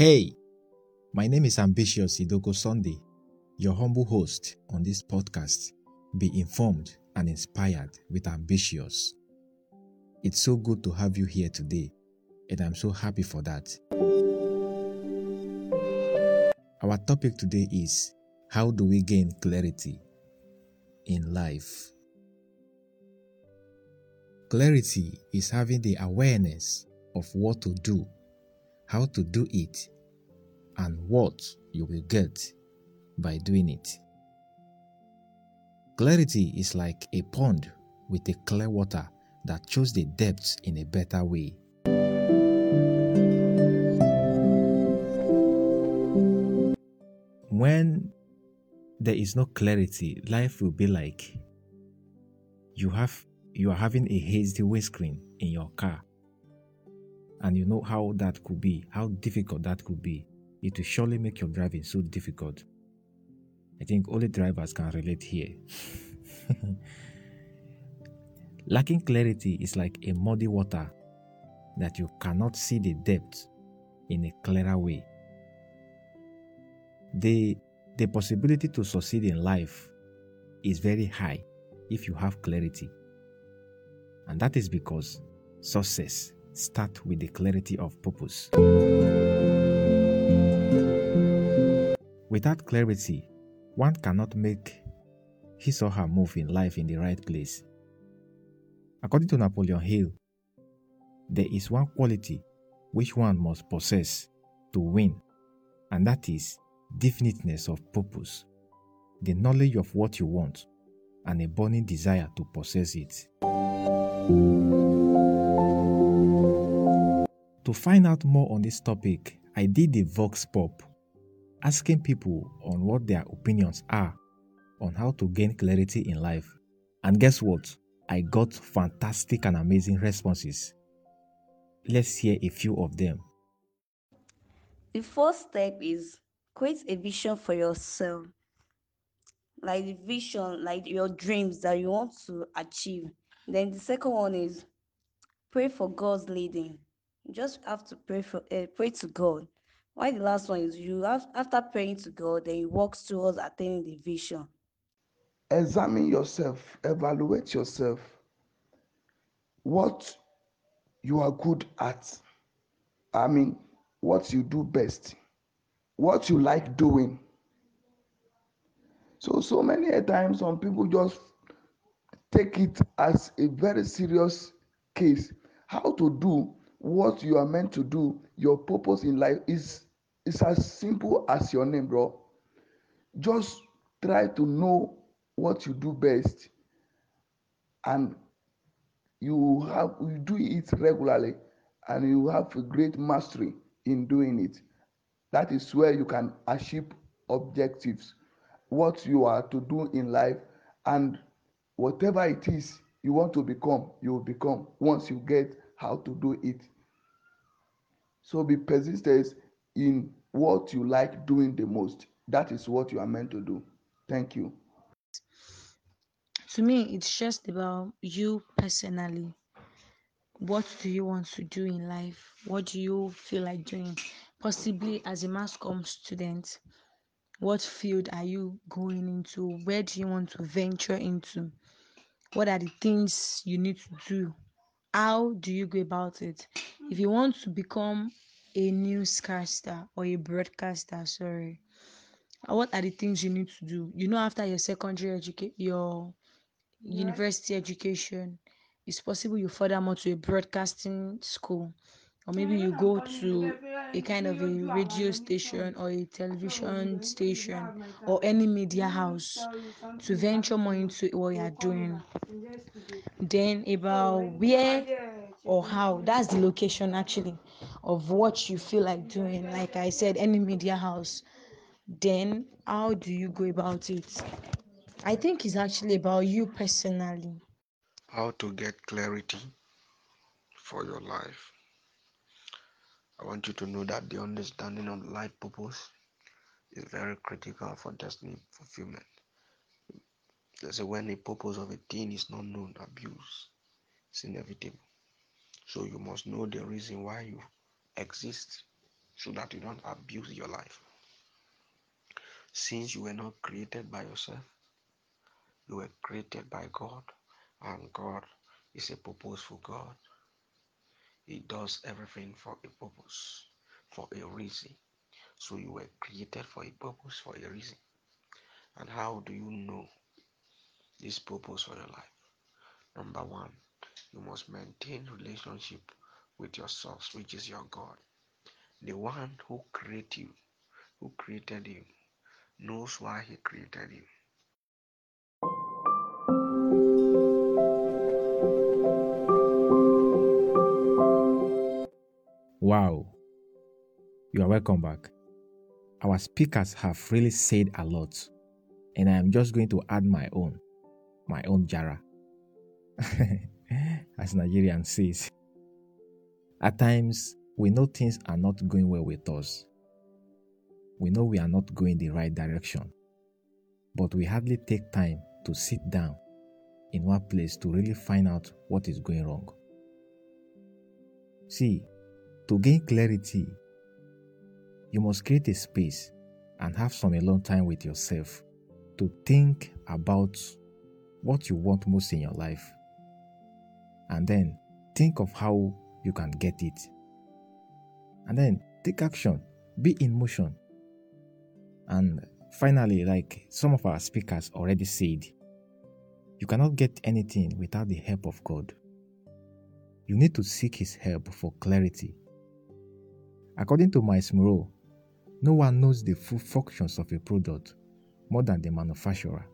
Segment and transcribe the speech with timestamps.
[0.00, 0.32] Hey,
[1.12, 2.98] my name is Ambitious Idoko Sunday,
[3.58, 5.72] your humble host on this podcast.
[6.16, 9.12] Be informed and inspired with Ambitious.
[10.22, 11.92] It's so good to have you here today,
[12.48, 13.68] and I'm so happy for that.
[16.82, 18.14] Our topic today is
[18.48, 20.00] How do we gain clarity
[21.04, 21.92] in life?
[24.48, 28.06] Clarity is having the awareness of what to do,
[28.86, 29.88] how to do it,
[30.80, 32.40] and what you will get
[33.18, 33.98] by doing it.
[35.98, 37.70] Clarity is like a pond
[38.08, 39.06] with a clear water
[39.44, 41.54] that shows the depths in a better way.
[47.50, 48.10] When
[49.00, 51.36] there is no clarity, life will be like
[52.74, 56.02] you have you are having a hazy windscreen in your car.
[57.42, 60.26] And you know how that could be, how difficult that could be.
[60.62, 62.64] It will surely make your driving so difficult.
[63.80, 65.48] I think only drivers can relate here.
[68.66, 70.90] Lacking clarity is like a muddy water
[71.78, 73.46] that you cannot see the depth
[74.10, 75.04] in a clearer way.
[77.14, 77.56] The,
[77.96, 79.88] the possibility to succeed in life
[80.62, 81.42] is very high
[81.88, 82.90] if you have clarity.
[84.28, 85.22] And that is because
[85.60, 88.50] success starts with the clarity of purpose.
[92.30, 93.28] Without clarity,
[93.74, 94.80] one cannot make
[95.58, 97.64] his or her move in life in the right place.
[99.02, 100.12] According to Napoleon Hill,
[101.28, 102.40] there is one quality
[102.92, 104.28] which one must possess
[104.72, 105.20] to win,
[105.90, 106.56] and that is
[106.98, 108.44] definiteness of purpose,
[109.22, 110.66] the knowledge of what you want,
[111.26, 113.26] and a burning desire to possess it.
[117.64, 120.82] To find out more on this topic, I did the Vox Pop,
[121.62, 124.14] asking people on what their opinions are
[124.80, 126.46] on how to gain clarity in life.
[127.04, 127.74] And guess what?
[128.08, 130.74] I got fantastic and amazing responses.
[131.88, 133.20] Let's hear a few of them.
[134.92, 136.18] The first step is
[136.54, 138.26] create a vision for yourself.
[139.62, 143.10] Like the vision, like your dreams that you want to achieve.
[143.46, 144.64] Then the second one is
[145.52, 146.78] pray for God's leading.
[147.26, 149.46] You just have to pray for uh, pray to God.
[150.00, 153.36] Why the last one is you have after praying to God, then you walk towards
[153.36, 154.48] attaining the vision.
[155.50, 158.00] examine yourself, evaluate yourself,
[159.62, 160.16] what
[161.02, 162.18] you are good at.
[163.12, 163.58] I mean,
[164.00, 165.16] what you do best,
[165.96, 167.20] what you like doing.
[169.18, 171.20] So, so many times, some people just
[172.32, 174.54] take it as a very serious
[174.94, 175.30] case.
[175.66, 179.84] How to do what you are meant to do, your purpose in life is
[180.30, 182.18] is as simple as your name, bro.
[183.18, 183.62] Just
[184.02, 184.96] try to know
[185.36, 186.48] what you do best
[187.86, 188.14] and
[189.20, 191.34] you have you do it regularly
[191.88, 193.54] and you have a great mastery
[193.86, 194.60] in doing it
[195.32, 196.86] that is where you can achieve
[197.30, 198.14] objectives
[198.68, 200.36] what you are to do in life
[200.86, 201.18] and
[201.76, 206.14] whatever it is you want to become you will become once you get how to
[206.16, 206.62] do it
[208.22, 209.34] so be persistent
[209.76, 212.06] in what you like doing the most.
[212.28, 213.62] That is what you are meant to do.
[214.08, 214.52] Thank you.
[216.54, 219.32] To me it's just about you personally.
[220.38, 222.32] What do you want to do in life?
[222.46, 223.96] What do you feel like doing?
[224.40, 226.58] Possibly as a mass student
[227.40, 229.58] what field are you going into?
[229.64, 231.50] Where do you want to venture into?
[232.34, 234.34] What are the things you need to do?
[234.92, 236.46] How do you go about it?
[236.90, 238.12] If you want to become
[238.54, 241.60] a newscaster or a broadcaster sorry.
[242.46, 243.92] What are the things you need to do?
[243.94, 246.14] You know after your secondary education your
[246.84, 248.38] university education
[248.86, 251.74] it's possible you further more to a broadcasting school
[252.26, 253.58] or maybe you go to
[253.94, 257.72] a kind of a radio station or a television station
[258.06, 259.48] or any media house
[259.98, 262.02] to venture more into what you are doing.
[263.20, 264.86] then about where
[265.44, 267.36] or how that's the location actually
[267.84, 271.22] of what you feel like doing like i said any media house
[272.00, 274.22] then how do you go about it
[275.04, 277.40] i think it's actually about you personally
[278.08, 279.38] how to get clarity
[280.56, 281.52] for your life.
[283.20, 285.90] I want you to know that the understanding of life purpose
[286.72, 289.06] is very critical for destiny fulfillment.
[290.70, 293.48] Say when the purpose of a thing is not known, abuse
[294.14, 294.78] is inevitable.
[295.70, 297.40] So you must know the reason why you
[297.96, 298.64] exist.
[299.16, 300.80] so that you don't abuse your life.
[302.52, 304.44] Since you were not created by yourself,
[305.68, 307.04] you were created by God,
[307.62, 308.26] and God
[308.74, 309.96] is a purposeful God.
[311.26, 313.48] He does everything for a purpose,
[313.90, 314.76] for a reason.
[315.38, 317.78] So you were created for a purpose, for a reason.
[318.78, 319.86] And how do you know
[321.00, 322.12] this purpose for your life?
[322.96, 323.52] Number one,
[324.12, 325.80] you must maintain relationship
[326.38, 327.96] with your source, which is your God.
[328.82, 330.30] The one who created you,
[331.00, 331.84] who created you,
[332.58, 334.02] knows why he created you.
[342.60, 343.06] Wow.
[344.32, 345.10] You are welcome back.
[346.02, 348.14] Our speakers have really said a lot,
[348.96, 350.58] and I am just going to add my own,
[351.26, 352.00] my own jara,
[354.20, 355.30] as Nigerian says.
[356.60, 359.64] At times, we know things are not going well with us.
[360.98, 362.92] We know we are not going the right direction,
[363.96, 366.16] but we hardly take time to sit down
[366.92, 369.48] in one place to really find out what is going wrong.
[371.48, 371.82] See,
[372.48, 373.48] to gain clarity,
[374.90, 376.10] you must create a space
[376.58, 378.42] and have some alone time with yourself
[378.98, 380.36] to think about
[381.22, 382.62] what you want most in your life.
[384.10, 384.58] And then
[384.94, 385.74] think of how
[386.04, 386.78] you can get it.
[388.26, 389.40] And then take action,
[389.80, 390.54] be in motion.
[391.88, 392.24] And
[392.58, 395.24] finally, like some of our speakers already said,
[396.38, 398.72] you cannot get anything without the help of God.
[400.06, 402.14] You need to seek His help for clarity.
[403.58, 404.70] According to Myles Munroe,
[405.42, 407.74] no one knows the full functions of a product
[408.30, 409.46] more than the manufacturer.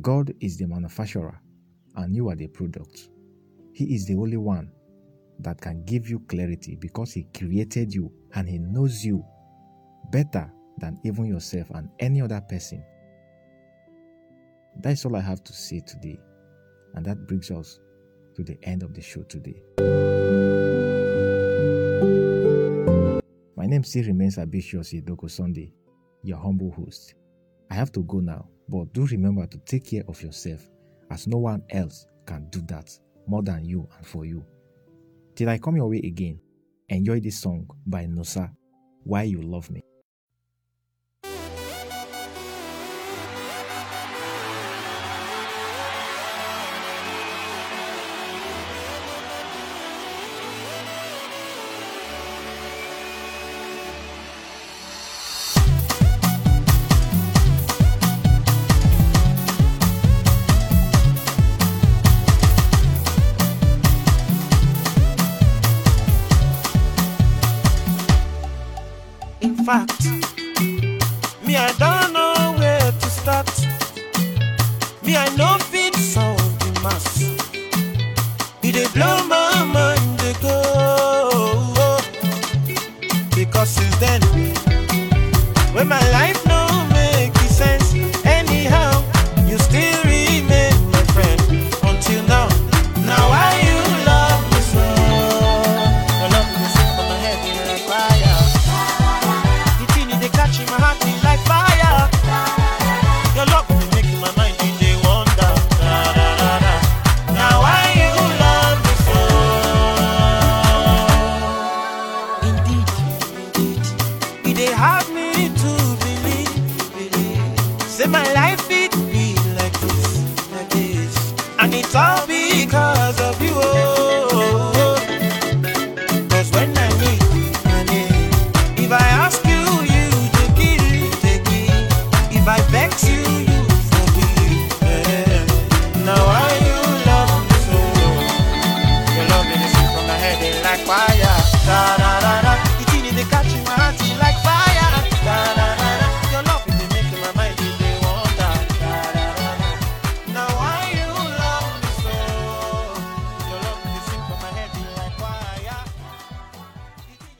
[0.00, 1.40] God is the manufacturer
[1.96, 3.08] and you are the product.
[3.72, 4.70] He is the only one
[5.40, 9.24] that can give you clarity because He created you and He knows you
[10.10, 12.84] better than even yourself and any other person.
[14.80, 16.20] That's all I have to say today.
[16.94, 17.80] And that brings us
[18.36, 19.62] to the end of the show today.
[23.56, 25.72] My name still remains Ambitious Idoko Sunday,
[26.22, 27.14] your humble host.
[27.70, 30.68] I have to go now, but do remember to take care of yourself,
[31.10, 32.90] as no one else can do that
[33.26, 34.44] more than you and for you.
[35.34, 36.40] Till I come your way again,
[36.88, 38.50] enjoy this song by Nosa,
[39.04, 39.82] Why You Love Me.
[69.64, 70.04] Fact,
[71.46, 73.48] me I don't know where to start.
[75.04, 77.22] Me I know fit sound the mass.
[78.62, 81.98] It dey blow my mind dey go.
[83.34, 84.20] Because since then,
[85.74, 86.44] when my life
[121.94, 123.52] It's all because of you.
[123.52, 124.96] Oh, oh, oh.
[126.54, 127.20] When I need
[127.68, 128.08] money,
[128.82, 129.60] if I ask you,
[129.92, 130.08] you
[130.56, 131.84] it.
[132.32, 133.60] If I beg you, you
[136.06, 136.24] Now
[136.64, 137.76] you love me so.
[139.12, 139.76] Your love is
[140.88, 141.31] fire.